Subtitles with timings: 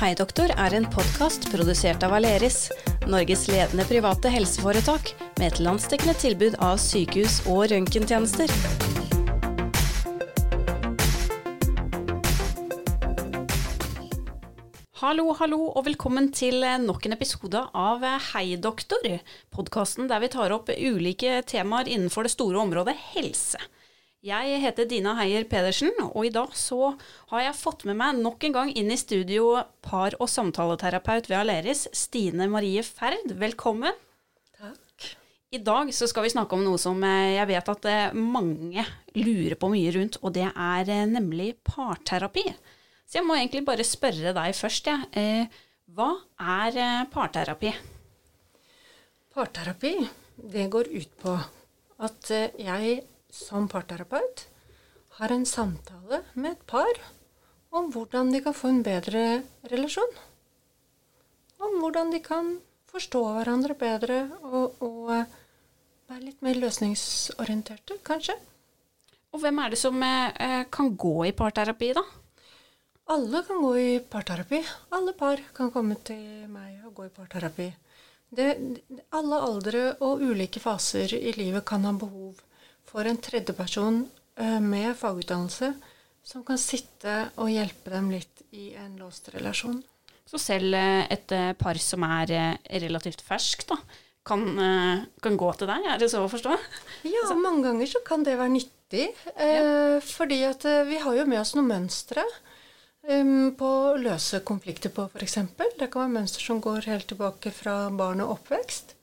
[0.00, 2.70] Hei doktor er en podkast produsert av Aleris,
[3.12, 8.48] Norges ledende private helseforetak med et landsdekkende tilbud av sykehus- og røntgentjenester.
[15.02, 19.04] Hallo, hallo, og velkommen til nok en episode av Hei doktor,
[19.52, 23.60] podkasten der vi tar opp ulike temaer innenfor det store området helse.
[24.20, 26.90] Jeg heter Dina Heier Pedersen, og i dag så
[27.30, 31.38] har jeg fått med meg nok en gang inn i studio par- og samtaleterapeut ved
[31.38, 33.30] Aleris, Stine Marie Ferd.
[33.40, 33.94] Velkommen.
[34.58, 35.06] Takk.
[35.56, 38.84] I dag så skal vi snakke om noe som eh, jeg vet at eh, mange
[39.16, 42.44] lurer på mye rundt, og det er eh, nemlig parterapi.
[43.08, 45.06] Så jeg må egentlig bare spørre deg først, jeg.
[45.16, 45.46] Ja.
[45.96, 46.10] hva
[46.60, 47.72] er parterapi?
[49.32, 49.94] Parterapi,
[50.36, 51.38] det går ut på
[52.04, 54.46] at jeg som parterapeut
[55.18, 57.00] har en samtale med et par
[57.70, 60.14] om hvordan de kan få en bedre relasjon.
[61.60, 62.56] Om hvordan de kan
[62.90, 65.36] forstå hverandre bedre og, og eh,
[66.10, 68.34] være litt mer løsningsorienterte, kanskje.
[69.30, 72.02] Og hvem er det som eh, eh, kan gå i parterapi, da?
[73.10, 74.60] Alle kan gå i parterapi.
[74.96, 77.70] Alle par kan komme til meg og gå i parterapi.
[78.30, 78.50] Det,
[79.18, 82.38] alle aldre og ulike faser i livet kan ha behov
[82.90, 84.02] for en tredjeperson
[84.40, 85.72] eh, med fagutdannelse
[86.26, 89.80] som kan sitte og hjelpe dem litt i en låst relasjon.
[90.28, 92.34] Så selv eh, et eh, par som er
[92.82, 93.74] relativt ferskt,
[94.30, 94.42] kan,
[95.24, 96.52] kan gå til deg, er det så å forstå?
[97.08, 99.06] Ja, mange ganger så kan det være nyttig.
[99.32, 99.96] Ja.
[100.04, 102.26] Fordi at vi har jo med oss noen mønstre
[103.00, 105.38] på å løse konflikter på, f.eks.
[105.56, 108.94] Det kan være mønster som går helt tilbake fra barn og oppvekst.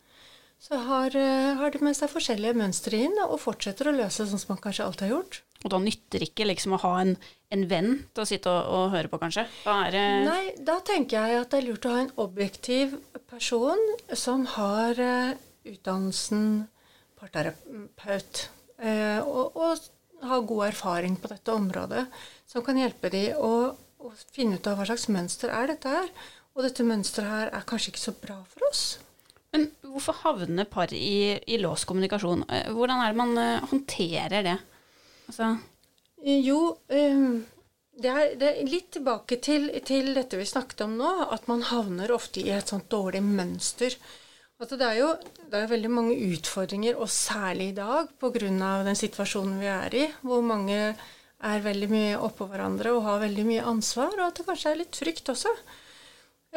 [0.59, 4.41] Så har, eh, har de med seg forskjellige mønstre inn og fortsetter å løse sånn
[4.41, 5.41] som man kanskje alltid har gjort.
[5.65, 7.15] Og da nytter ikke liksom å ha en,
[7.53, 9.47] en venn til å sitte og, og høre på, kanskje?
[9.93, 12.97] Det Nei, da tenker jeg at det er lurt å ha en objektiv
[13.29, 13.81] person
[14.13, 16.67] som har uh, utdannelsen
[17.17, 18.43] parterapeut,
[18.81, 22.05] uh, og, og har god erfaring på dette området,
[22.49, 26.13] som kan hjelpe de å, å finne ut av hva slags mønster er dette her.
[26.57, 28.85] Og dette mønsteret her er kanskje ikke så bra for oss.
[29.55, 32.43] Men hvorfor havner par i, i låst kommunikasjon?
[32.51, 34.57] Eh, Hvordan er det man eh, håndterer det?
[35.27, 35.55] Altså,
[36.27, 36.59] Jo,
[36.91, 37.45] ehm,
[37.97, 41.65] det er, det er litt tilbake til, til dette vi snakket om nå, at man
[41.69, 43.95] havner ofte i et sånt dårlig mønster.
[44.57, 45.09] Altså det er jo
[45.51, 48.39] det er veldig mange utfordringer, og særlig i dag pga.
[48.83, 50.95] den situasjonen vi er i, hvor mange
[51.37, 54.81] er veldig mye oppå hverandre og har veldig mye ansvar, og at det kanskje er
[54.81, 55.53] litt frykt også.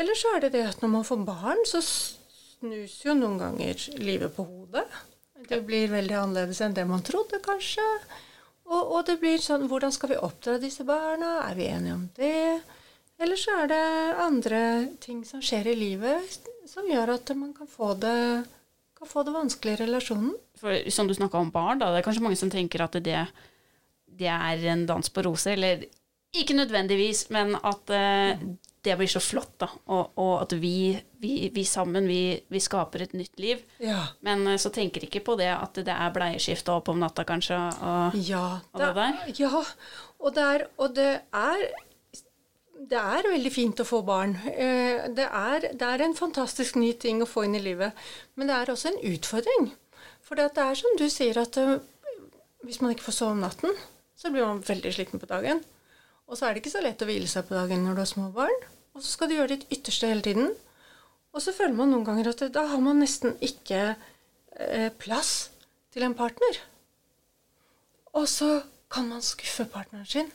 [0.01, 1.83] Eller så er det det at når man får barn, så
[2.61, 4.87] snus jo noen ganger livet på hodet.
[5.49, 7.85] Det blir veldig annerledes enn det man trodde, kanskje.
[8.71, 11.41] Og, og det blir sånn Hvordan skal vi oppdra disse barna?
[11.49, 12.61] Er vi enige om det?
[13.21, 13.85] Eller så er det
[14.23, 14.61] andre
[15.03, 16.39] ting som skjer i livet
[16.71, 18.45] som gjør at man kan få det,
[18.99, 20.35] kan få det vanskelig i relasjonen.
[20.61, 23.25] for som du snakka om barn, da, det er kanskje mange som tenker at det,
[24.07, 25.57] det er en dans på roser.
[25.57, 25.87] Eller
[26.37, 28.39] ikke nødvendigvis, men at eh,
[28.83, 29.67] det blir så flott, da.
[29.93, 33.61] Og, og at vi, vi, vi sammen, vi, vi skaper et nytt liv.
[33.83, 34.07] Ja.
[34.25, 37.59] Men eh, så tenker ikke på det at det er bleieskift opp om natta, kanskje.
[37.85, 39.21] Og, Ja, Og det der?
[39.43, 39.63] Ja,
[40.21, 41.67] og det er, og det er
[42.91, 44.39] det er veldig fint å få barn.
[44.49, 47.93] Eh, Det er, det er en fantastisk ny ting å få inn i livet.
[48.41, 49.69] Men det er også en utfordring.
[50.25, 51.77] For det er som du sier, at eh,
[52.65, 53.77] hvis man ikke får sove om natten,
[54.17, 55.61] så blir man veldig sliten på dagen.
[56.31, 58.11] Og så er det ikke så lett å hvile seg på dagen når du har
[58.11, 58.67] små barn.
[58.95, 60.53] Og så skal du gjøre ditt ytterste hele tiden.
[61.35, 65.51] Og så føler man noen ganger at da har man nesten ikke eh, plass
[65.95, 66.61] til en partner.
[68.15, 70.31] Og så kan man skuffe partneren sin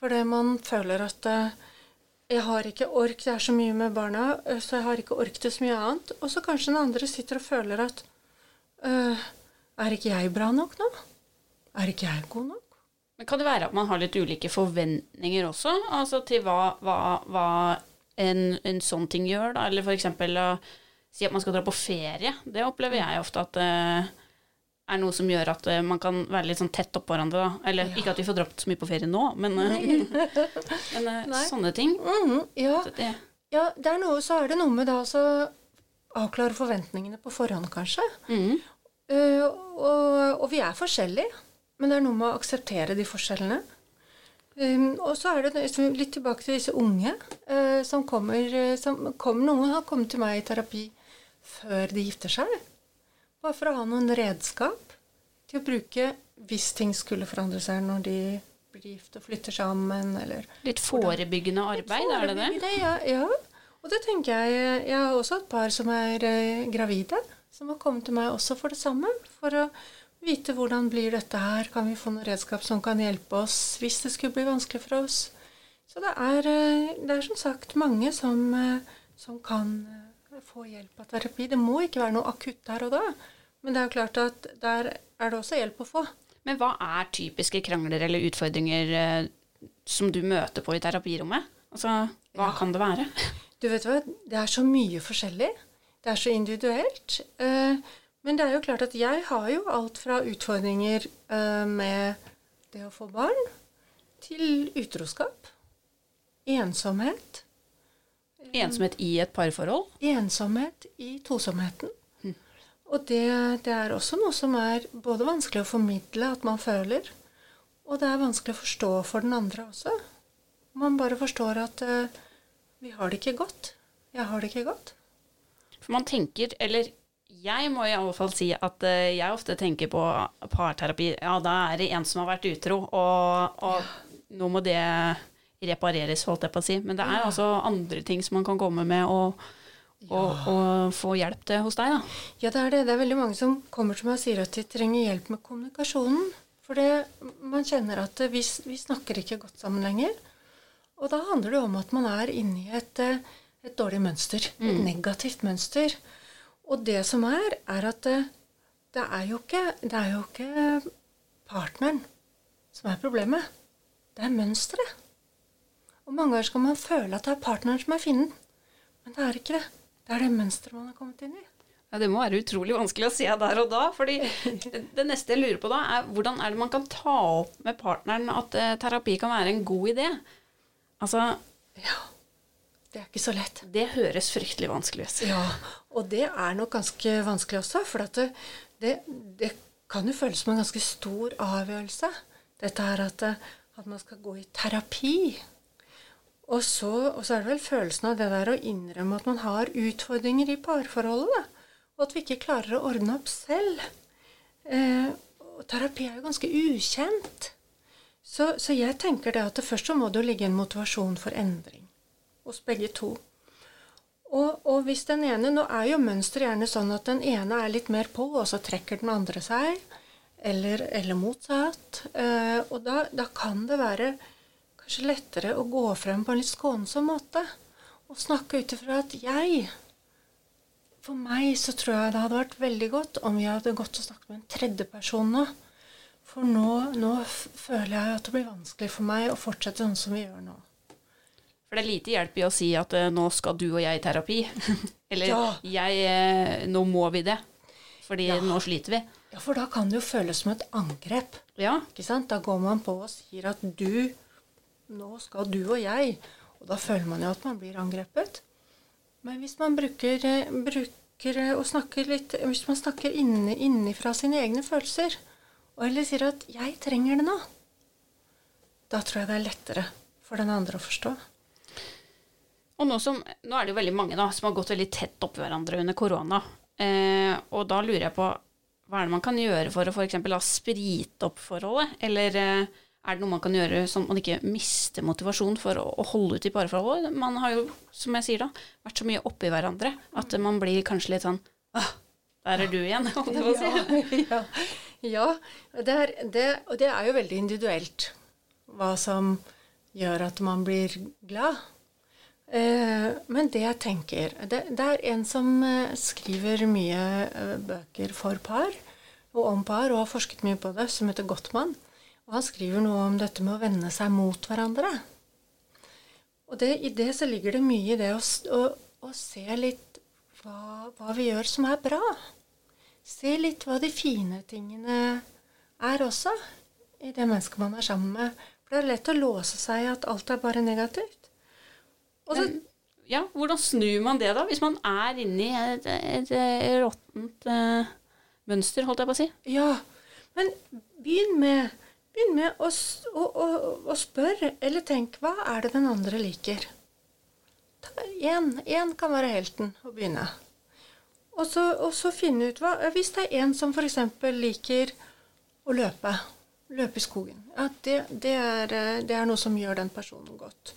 [0.00, 1.56] fordi man føler at eh,
[2.30, 5.18] jeg har ikke ork, det er så mye med barna, eh, så jeg har ikke
[5.20, 6.14] ork til så mye annet.
[6.22, 8.00] Og så kanskje den andre sitter og føler at
[8.88, 9.26] øh,
[9.84, 10.88] er ikke jeg bra nok nå?
[11.82, 12.69] Er ikke jeg god nok?
[13.20, 15.74] Men kan det være at man har litt ulike forventninger også?
[15.92, 16.96] Altså til hva, hva,
[17.28, 17.48] hva
[18.16, 19.66] en, en sånn ting gjør, da?
[19.68, 20.08] Eller f.eks.
[20.08, 20.46] å
[21.12, 22.32] si at man skal dra på ferie.
[22.48, 23.66] Det opplever jeg ofte at det
[24.90, 27.44] er noe som gjør at uh, man kan være litt sånn tett oppå hverandre.
[27.44, 27.70] Da.
[27.70, 29.76] Eller ikke at vi får dratt så mye på ferie nå, men, uh,
[31.04, 31.92] men sånne ting.
[32.00, 33.12] Mhm, ja, Så det,
[33.52, 35.26] ja det er noe, så er det noe med da å
[36.24, 38.08] avklare forventningene på forhånd, kanskje.
[38.32, 38.58] Mhm.
[39.10, 41.38] Eh, og, og vi er forskjellige,
[41.80, 43.60] men det er noe med å akseptere de forskjellene.
[44.60, 45.62] Um, og så er det
[45.96, 47.14] litt tilbake til disse unge
[47.48, 50.82] uh, som kommer, eh, som kommer Noen har kommet til meg i terapi
[51.40, 52.50] før de gifter seg.
[53.40, 54.96] Bare for å ha noen redskap
[55.48, 56.10] til å bruke
[56.50, 58.18] hvis ting skulle forandre seg når de
[58.74, 62.74] blir gift og flytter sammen, eller Litt forebyggende arbeid, er det det?
[62.76, 63.24] Ja, ja.
[63.80, 67.16] Og det tenker jeg Jeg har også et par som er eh, gravide,
[67.50, 69.08] som har kommet til meg også for det samme.
[69.40, 69.66] For å
[70.24, 74.00] vite hvordan blir dette her, kan vi få noen redskap som kan hjelpe oss hvis
[74.04, 75.18] det skulle bli vanskelig for oss.
[75.90, 80.66] Så det er, eh, det er som sagt mange som, eh, som kan eh, få
[80.68, 81.48] hjelp av terapi.
[81.50, 83.02] Det må ikke være noe akutt der og da,
[83.62, 86.06] men det er jo klart at der er det også hjelp å få.
[86.44, 89.28] Men hva er typiske krangler eller utfordringer
[89.84, 91.50] som du møter på i terapirommet?
[91.70, 92.08] Altså,
[92.38, 93.04] hva kan det være?
[93.60, 95.50] Du vet hva, det er så mye forskjellig.
[96.00, 97.20] Det er så individuelt.
[97.38, 97.76] Eh,
[98.26, 102.30] men det er jo klart at jeg har jo alt fra utfordringer eh, med
[102.74, 103.46] det å få barn,
[104.20, 105.48] til utroskap.
[106.50, 107.44] Ensomhet.
[108.52, 109.88] Ensomhet i et parforhold?
[110.04, 111.92] Ensomhet i tosomheten.
[112.90, 117.06] Og det, det er også noe som er både vanskelig å formidle at man føler,
[117.86, 119.94] og det er vanskelig å forstå for den andre også.
[120.78, 122.18] Man bare forstår at eh,
[122.82, 123.74] vi har det ikke godt.
[124.14, 124.94] Jeg har det ikke godt.
[125.78, 126.90] For man tenker, eller
[127.40, 130.02] jeg må i alle fall si at eh, jeg ofte tenker på
[130.52, 131.14] parterapi.
[131.20, 134.78] Ja, da er det en som har vært utro, og, og nå må det
[135.60, 136.76] repareres, holdt jeg på å si.
[136.84, 139.40] Men det er altså andre ting som man kan komme med og,
[140.08, 142.20] og, og få hjelp til hos deg, da.
[142.44, 142.84] Ja, det er det.
[142.88, 145.44] Det er veldig mange som kommer til meg og sier at de trenger hjelp med
[145.44, 146.30] kommunikasjonen.
[146.64, 146.88] For det,
[147.50, 150.14] man kjenner at vi, vi snakker ikke godt sammen lenger.
[151.00, 153.20] Og da handler det om at man er inne i et, eh,
[153.64, 154.44] et dårlig mønster.
[154.60, 155.96] Et negativt mønster.
[156.70, 158.18] Og det som er, er at det,
[158.94, 160.92] det, er jo ikke, det er jo ikke
[161.50, 162.02] partneren
[162.74, 163.48] som er problemet.
[164.14, 164.96] Det er mønsteret.
[166.06, 168.30] Og mange ganger skal man føle at det er partneren som er fienden.
[169.04, 169.64] Men det er ikke det.
[170.06, 171.44] Det er det mønsteret man har kommet inn i.
[171.90, 173.82] Ja, Det må være utrolig vanskelig å se der og da.
[173.94, 174.20] fordi
[174.96, 177.78] det neste jeg lurer på da, er hvordan er det man kan ta opp med
[177.82, 180.06] partneren at eh, terapi kan være en god idé?
[181.02, 181.32] Altså,
[181.80, 181.98] Ja,
[182.92, 183.62] det er ikke så lett.
[183.74, 185.20] det høres fryktelig vanskelig ut.
[185.30, 185.42] Ja,
[185.90, 188.30] og det er nok ganske vanskelig også, for det,
[188.82, 188.98] det,
[189.38, 189.52] det
[189.90, 192.10] kan jo føles som en ganske stor avgjørelse.
[192.62, 193.24] Dette her at,
[193.80, 195.16] at man skal gå i terapi.
[196.50, 199.40] Og så, og så er det vel følelsen av det der å innrømme at man
[199.42, 201.48] har utfordringer i parforholdet.
[201.98, 203.82] Og at vi ikke klarer å ordne opp selv.
[204.70, 205.10] Eh,
[205.40, 207.50] og terapi er jo ganske ukjent.
[208.22, 211.18] Så, så jeg tenker det at det først så må det jo ligge en motivasjon
[211.18, 211.88] for endring
[212.46, 213.14] hos begge to.
[214.30, 217.72] Og, og hvis den ene Nå er jo mønsteret gjerne sånn at den ene er
[217.72, 219.80] litt mer på, og så trekker den andre seg.
[220.40, 222.04] Eller, eller motsatt.
[222.14, 224.12] Eh, og da, da kan det være
[224.80, 227.42] kanskje lettere å gå frem på en litt skånsom måte.
[228.10, 229.68] Og snakke ut ifra at jeg
[231.00, 234.04] For meg så tror jeg det hadde vært veldig godt om vi hadde gått og
[234.04, 235.44] snakket med en tredjeperson nå.
[236.30, 240.14] For nå, nå føler jeg at det blir vanskelig for meg å fortsette sånn som
[240.14, 240.58] vi gjør nå.
[241.70, 243.94] For det er lite hjelp i å si at eh, nå skal du og jeg
[244.00, 244.38] i terapi.
[245.14, 245.42] Eller Ja.
[245.62, 247.36] jeg, eh, nå må vi det.
[248.08, 248.40] Fordi Ja.
[248.42, 249.00] nå sliter vi.
[249.30, 251.38] Ja, for da kan det jo føles som et angrep.
[251.62, 251.76] Ja.
[251.92, 252.26] Ikke sant?
[252.32, 254.10] Da går man på og sier at du
[254.90, 256.16] Nå skal du og jeg.
[256.58, 258.40] Og da føler man jo at man blir angrepet.
[259.22, 264.40] Men hvis man bruker, eh, bruker og snakker litt Hvis man snakker inni, innifra sine
[264.42, 265.14] egne følelser,
[265.78, 267.40] og heller sier at 'jeg trenger det nå',
[268.90, 269.84] da tror jeg det er lettere
[270.26, 271.16] for den andre å forstå.
[272.80, 275.26] Og nå, som, nå er det jo veldig mange da, som har gått veldig tett
[275.26, 276.40] opp hverandre under korona.
[276.80, 278.28] Eh, og da lurer jeg på
[278.90, 280.16] hva er det man kan gjøre for å f.eks.
[280.48, 281.92] sprite opp forholdet?
[282.02, 285.78] Eller eh, er det noe man kan gjøre sånn at man ikke mister motivasjon for
[285.80, 287.14] å, å holde ut i pareforholdet?
[287.16, 288.50] Man har jo, som jeg sier da,
[288.86, 291.40] vært så mye oppi hverandre at man blir kanskje litt sånn
[291.78, 291.90] Åh,
[292.48, 294.22] der er du igjen, om det å si.
[294.32, 294.40] ja,
[295.06, 295.26] ja
[295.76, 298.08] det er, det, og det er jo veldig individuelt
[298.74, 299.36] hva som
[299.96, 300.96] gjør at man blir
[301.26, 301.60] glad.
[302.50, 308.10] Eh, men det jeg tenker det, det er en som eh, skriver mye eh, bøker
[308.16, 308.72] for par
[309.30, 311.76] og om par, og har forsket mye på det, som heter Gottmann.
[312.26, 314.90] Og han skriver noe om dette med å vende seg mot hverandre.
[316.50, 318.60] Og det, i det så ligger det mye i det å, å,
[319.06, 320.00] å se litt
[320.40, 322.02] hva, hva vi gjør som er bra.
[323.06, 324.98] Se litt hva de fine tingene
[325.78, 326.34] er også
[326.98, 328.46] i det mennesket man er sammen med.
[328.66, 331.29] For det er lett å låse seg i at alt er bare negativt.
[332.30, 332.46] Så,
[333.10, 337.48] ja, hvordan snur man det da, hvis man er inne i et, et, et råttent
[337.50, 337.88] uh,
[338.50, 339.28] mønster, holdt jeg på å si?
[339.50, 339.70] ja,
[340.38, 340.52] men
[341.02, 341.72] begynn med,
[342.14, 343.48] begynn med å, å, å,
[343.90, 346.68] å spørre, eller tenk, hva er det den andre liker?
[348.20, 350.26] Én kan være helten å begynne.
[351.40, 353.96] Og så, og så finne ut hva Hvis det er en som f.eks.
[354.36, 354.92] liker
[355.64, 356.12] å løpe,
[356.76, 357.38] løpe i skogen.
[357.56, 360.74] Ja, det, det, er, eh, det er noe som gjør den personen godt.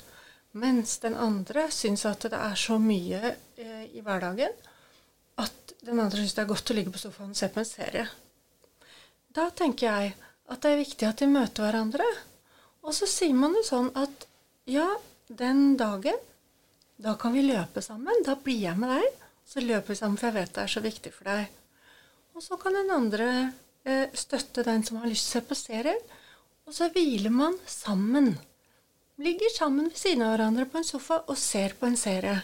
[0.54, 3.22] Mens den andre syns at det er så mye
[3.58, 4.54] eh, i hverdagen
[5.42, 7.70] at den andre syns det er godt å ligge på sofaen og se på en
[7.70, 8.06] serie.
[9.34, 10.14] Da tenker jeg
[10.54, 12.06] at det er viktig at de møter hverandre.
[12.84, 14.28] Og så sier man jo sånn at
[14.70, 14.86] ja,
[15.28, 16.20] den dagen,
[17.02, 18.22] da kan vi løpe sammen.
[18.28, 19.20] Da blir jeg med deg.
[19.48, 21.50] Så løper vi sammen, for jeg vet det er så viktig for deg.
[22.34, 23.30] Og så kan den andre
[23.86, 25.98] eh, støtte den som har lyst til å se på serie,
[26.64, 28.38] Og så hviler man sammen.
[29.22, 32.40] Ligger sammen ved siden av hverandre på en sofa og ser på en serie.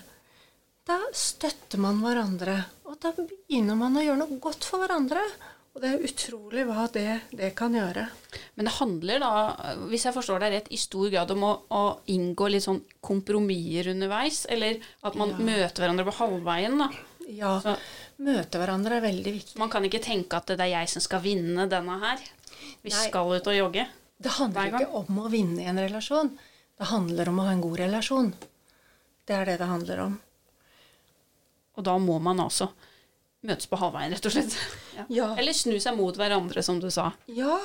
[0.85, 2.59] Da støtter man hverandre,
[2.89, 5.21] og da begynner man å gjøre noe godt for hverandre.
[5.75, 7.05] Og det er utrolig hva det,
[7.37, 8.07] det kan gjøre.
[8.57, 9.31] Men det handler da,
[9.89, 13.91] hvis jeg forstår deg rett, i stor grad om å, å inngå litt sånn kompromisser
[13.93, 14.43] underveis?
[14.49, 15.37] Eller at man Ja.
[15.51, 16.89] møter hverandre på halvveien, da?
[17.29, 17.77] Ja, Så-
[18.25, 19.57] møte hverandre er veldig viktig.
[19.61, 22.17] Man kan ikke tenke at det er jeg som skal vinne denne her.
[22.83, 23.07] Vi Nei.
[23.07, 23.87] skal ut og jogge.
[24.19, 26.37] Det handler ikke om å vinne i en relasjon.
[26.79, 28.29] Det handler om å ha en god relasjon.
[29.27, 30.13] Det er det det handler om.
[31.75, 32.69] Og da må man altså
[33.45, 34.55] møtes på halvveien, rett og slett.
[34.95, 35.05] Ja.
[35.15, 35.27] Ja.
[35.39, 37.11] Eller snu seg mot hverandre, som du sa.
[37.31, 37.59] Ja,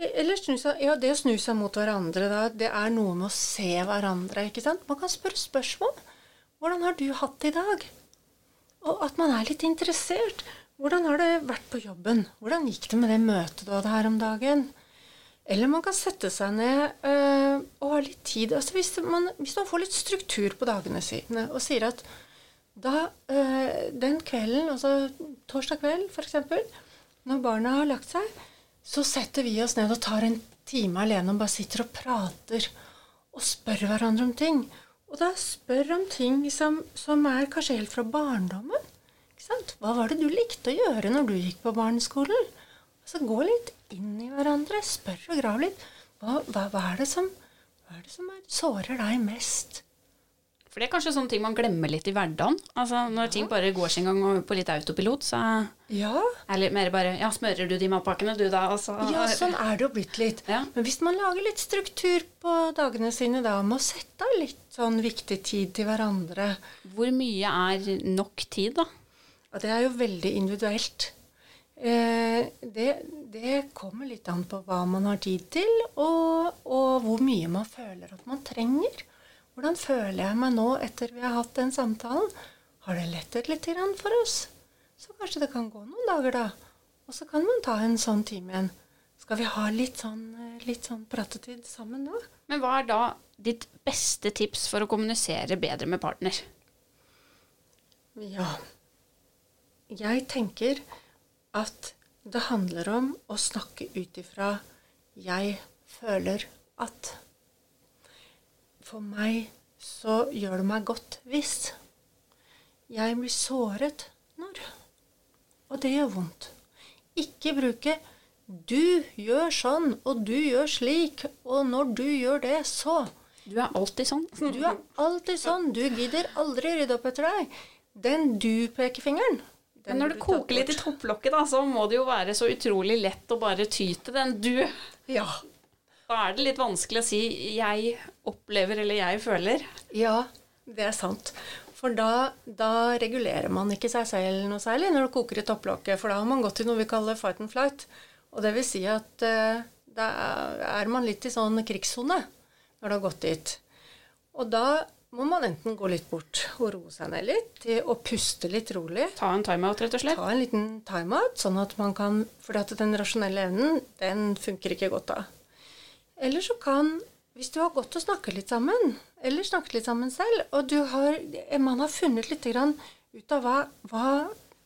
[0.00, 3.82] seg, ja, det å snu seg mot hverandre, da, det er noe med å se
[3.84, 4.46] hverandre.
[4.48, 4.86] ikke sant?
[4.88, 5.92] Man kan spørre spørsmål.
[6.60, 7.84] 'Hvordan har du hatt det i dag?'
[8.84, 10.44] Og at man er litt interessert.
[10.80, 14.06] 'Hvordan har det vært på jobben?' 'Hvordan gikk det med det møtet du hadde her
[14.06, 14.68] om dagen?'
[15.50, 18.52] Eller man kan sette seg ned øh, og ha litt tid.
[18.54, 22.04] Altså hvis, man, hvis man får litt struktur på dagene sine og sier at
[22.80, 25.10] da, øh, den kvelden, altså
[25.50, 26.38] torsdag kveld f.eks.,
[27.28, 28.28] når barna har lagt seg,
[28.86, 30.38] så setter vi oss ned og tar en
[30.70, 32.70] time alene og bare sitter og prater
[33.34, 34.62] og spør hverandre om ting.
[35.10, 38.88] Og da spør om ting som, som er kanskje helt fra barndommen.
[39.80, 42.50] Hva var det du likte å gjøre når du gikk på barneskolen?
[43.04, 45.86] Altså Gå litt inn i hverandre, spør og grav litt.
[46.20, 47.30] Hva, hva, hva er det som,
[47.86, 49.80] hva er det som er, sårer deg mest?
[50.70, 52.54] For det er kanskje sånne ting man glemmer litt i hverdagen.
[52.78, 55.40] Altså Når ting bare går sin gang og på litt autopilot, så
[55.90, 56.12] Ja,
[56.46, 58.68] er det mer bare Ja, smører du de matpakkene, du, da?
[58.70, 60.44] Altså, ja sånn er det jo blitt litt.
[60.46, 60.62] Ja.
[60.76, 64.62] Men hvis man lager litt struktur på dagene sine da, med å sette av litt
[64.70, 66.52] sånn viktig tid til hverandre
[66.94, 68.86] Hvor mye er nok tid, da?
[69.50, 71.10] Ja, det er jo veldig individuelt.
[71.80, 72.88] Eh, det,
[73.32, 77.64] det kommer litt an på hva man har tid til, og, og hvor mye man
[77.64, 79.04] føler at man trenger.
[79.56, 82.28] Hvordan føler jeg meg nå etter vi har hatt den samtalen?
[82.84, 83.68] Har det lettet litt
[84.00, 84.42] for oss?
[85.00, 86.46] Så kanskje det kan gå noen dager, da.
[87.08, 88.70] Og så kan man ta en sånn time igjen.
[89.20, 92.20] Skal vi ha litt sånn, eh, litt sånn pratetid sammen da?
[92.52, 93.00] Men hva er da
[93.40, 96.36] ditt beste tips for å kommunisere bedre med partner?
[98.20, 98.48] Ja.
[99.88, 100.80] Jeg tenker
[101.56, 104.60] at det handler om å snakke ut ifra
[105.16, 106.44] 'jeg føler
[106.78, 107.14] at'.
[108.84, 111.72] For meg så gjør det meg godt hvis
[112.90, 114.60] jeg blir såret når.
[115.70, 116.50] Og det gjør vondt.
[117.16, 117.98] Ikke bruke
[118.48, 123.08] 'du gjør sånn', og 'du gjør slik', og 'når du gjør det, så'.
[123.46, 124.26] Du er alltid sånn.
[124.38, 125.72] Du er alltid sånn.
[125.72, 127.48] Du gidder aldri rydde opp etter deg.
[127.94, 129.40] Den du-pekefingeren
[129.86, 132.98] Men når det koker litt i topplokket, da, så må det jo være så utrolig
[133.00, 134.52] lett å bare ty til den du.
[135.10, 135.26] Ja.
[136.10, 137.22] Da er det litt vanskelig å si
[137.56, 137.96] 'jeg
[138.26, 139.66] opplever' eller 'jeg føler'.
[139.94, 140.28] ja,
[140.66, 141.32] det er sant.
[141.80, 145.98] For da, da regulerer man ikke seg selv noe særlig når det koker i topplokket.
[146.00, 147.86] For da har man gått i noe vi kaller fight and flight.
[148.36, 149.62] Og det vil si at uh,
[149.96, 150.08] da
[150.76, 153.54] er man litt i sånn krigssone når det har gått dit.
[154.36, 154.66] Og da
[155.16, 158.70] må man enten gå litt bort og roe seg ned litt til å puste litt
[158.76, 159.08] rolig.
[159.18, 160.18] Ta en timeout, rett og slett.
[160.20, 164.90] ta en liten timeout, sånn at man kan For den rasjonelle evnen, den funker ikke
[164.92, 165.24] godt da.
[166.20, 167.00] Eller så kan
[167.34, 170.82] Hvis du har gått og snakket litt sammen, eller snakket litt sammen selv, og du
[170.92, 171.14] har,
[171.62, 172.74] man har funnet litt grann
[173.14, 173.54] ut av hva,
[173.88, 174.08] hva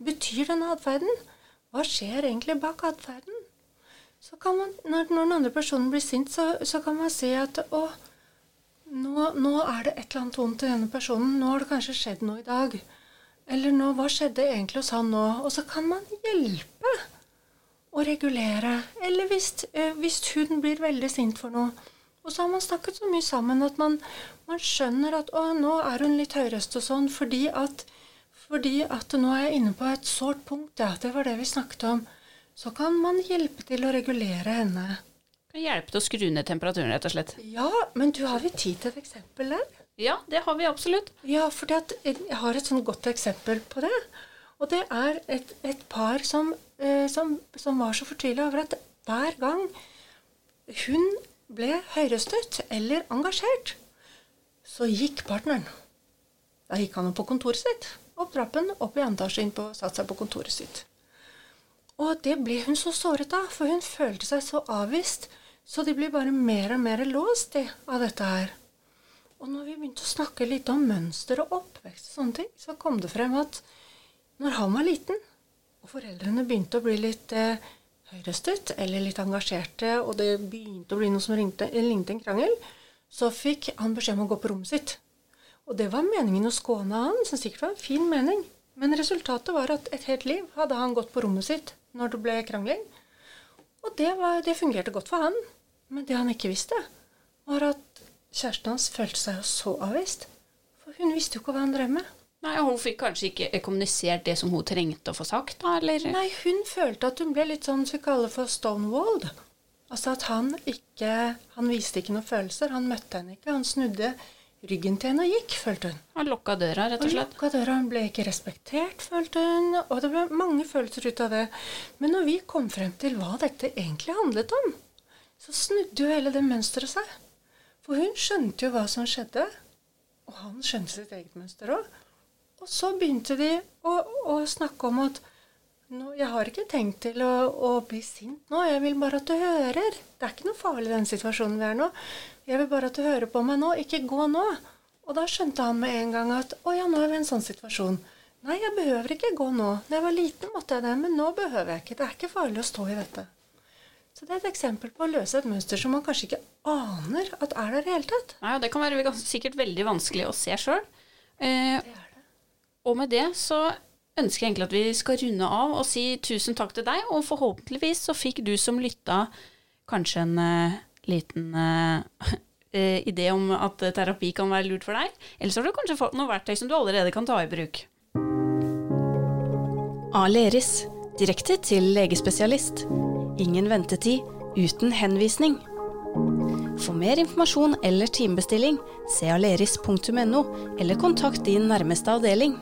[0.03, 1.13] betyr denne atferden,
[1.71, 3.37] hva skjer egentlig bak atferden,
[4.19, 7.31] så kan man, når, når den andre personen blir sint, så, så kan man si
[7.37, 7.85] at å,
[8.95, 11.39] nå, nå er det et eller annet vondt i denne personen.
[11.41, 12.77] Nå har det kanskje skjedd noe i dag.
[13.55, 15.25] Eller nå, hva skjedde egentlig hos han nå?
[15.45, 16.93] Og så kan man hjelpe
[17.95, 18.77] å regulere.
[19.05, 21.73] Eller hvis, eh, hvis hun blir veldig sint for noe.
[22.25, 23.99] Og så har man snakket så mye sammen at man,
[24.49, 27.85] man skjønner at å, nå er hun litt høyrøst og sånn fordi at,
[28.47, 30.81] fordi at nå er jeg inne på et sårt punkt.
[30.81, 32.07] Ja, det var det vi snakket om.
[32.57, 35.03] Så kan man hjelpe til å regulere henne.
[35.55, 37.33] Kan hjelpe til å skru ned temperaturen, rett og slett.
[37.47, 39.61] Ja, men du har jo tid til et eksempel der?
[40.03, 41.13] Ja, det har vi absolutt.
[41.23, 43.93] Ja, for jeg har et sånn godt eksempel på det.
[44.59, 46.51] Og det er et, et par som,
[46.83, 48.75] eh, som, som var så fortvila over at
[49.07, 49.63] hver gang
[50.89, 51.07] hun
[51.55, 53.77] ble høyrøstet eller engasjert,
[54.67, 55.69] så gikk partneren.
[56.67, 57.93] Da gikk han opp på kontoret sitt.
[58.19, 60.83] Opp trappen, opp i andre etasje, inn på, satt seg på kontoret sitt.
[62.03, 65.31] Og det ble hun så såret av, for hun følte seg så avvist.
[65.65, 68.53] Så de blir bare mer og mer låst de, av dette her.
[69.41, 72.77] Og når vi begynte å snakke litt om mønster og oppvekst, og sånne ting, så
[72.81, 73.63] kom det frem at
[74.41, 75.19] når han var liten,
[75.85, 77.61] og foreldrene begynte å bli litt eh,
[78.13, 82.55] høyrøstet eller litt engasjerte, og det begynte å bli noe som lignet en krangel,
[83.13, 84.97] så fikk han beskjed om å gå på rommet sitt.
[85.69, 88.43] Og det var meningen å skåne han, som sikkert var en fin mening.
[88.81, 92.23] Men resultatet var at et helt liv hadde han gått på rommet sitt når det
[92.25, 92.83] ble krangling.
[93.85, 95.37] Og det, var, det fungerte godt for han.
[95.95, 96.77] Men det han ikke visste,
[97.47, 100.27] var at kjæresten hans følte seg jo så avvist.
[100.83, 102.13] For hun visste jo ikke hva han drev med.
[102.45, 105.63] Nei, Hun fikk kanskje ikke kommunisert det som hun trengte å få sagt?
[105.63, 106.03] da, eller?
[106.13, 109.31] Nei, hun følte at hun ble litt sånn som vi kaller for stonewalled.
[109.95, 111.13] Altså at han ikke
[111.55, 112.73] Han viste ikke noen følelser.
[112.75, 113.53] Han møtte henne ikke.
[113.53, 114.11] Han snudde
[114.69, 115.99] ryggen til henne og gikk, følte hun.
[116.19, 117.35] Han lukka døra, rett og slett?
[117.41, 119.77] Han døra, han ble ikke respektert, følte hun.
[119.85, 121.45] Og det ble mange følelser ut av det.
[122.01, 124.73] Men når vi kom frem til hva dette egentlig handlet om,
[125.41, 127.13] så snudde jo hele det mønsteret seg.
[127.85, 129.45] For hun skjønte jo hva som skjedde,
[130.31, 131.89] og han skjønte sitt eget mønster òg.
[132.65, 133.51] Og så begynte de
[133.85, 133.95] å,
[134.33, 135.21] å snakke om at
[135.93, 139.29] nå, jeg har ikke tenkt til å, å, bli sint nå, jeg vil bare at
[139.29, 139.99] du hører.
[140.17, 141.91] Det er ikke noe farlig den situasjonen vi er nå.
[142.49, 144.47] Jeg vil bare at du hører på meg nå, ikke gå nå.
[145.05, 147.29] Og da skjønte han med en gang at å ja, nå er vi i en
[147.29, 148.01] sånn situasjon.
[148.49, 149.71] Nei, jeg behøver ikke gå nå.
[149.89, 151.99] Da jeg var liten, måtte jeg det, men nå behøver jeg ikke.
[152.01, 153.29] Det er ikke farlig å stå i dette.
[154.15, 157.33] Så det er et eksempel på å løse et mønster som man kanskje ikke aner
[157.43, 158.37] at er der i det hele tatt.
[158.45, 160.85] Nei, og det kan være sikkert veldig vanskelig å se sjøl.
[161.43, 161.83] Eh,
[162.87, 163.59] og med det så
[164.15, 167.27] ønsker jeg egentlig at vi skal runde av og si tusen takk til deg, og
[167.27, 169.25] forhåpentligvis så fikk du som lytta
[169.91, 170.77] kanskje en uh,
[171.11, 172.31] liten uh,
[173.11, 175.11] idé om at terapi kan være lurt for deg.
[175.41, 177.83] Eller så har du kanskje fått noen verktøy som du allerede kan ta i bruk.
[180.15, 180.85] Aleris
[181.19, 182.87] direkte til legespesialist.
[183.39, 184.21] Ingen ventetid
[184.57, 185.57] uten henvisning.
[186.79, 188.79] For mer informasjon eller timebestilling,
[189.11, 190.45] se aleris.no,
[190.79, 192.55] eller kontakt din nærmeste avdeling.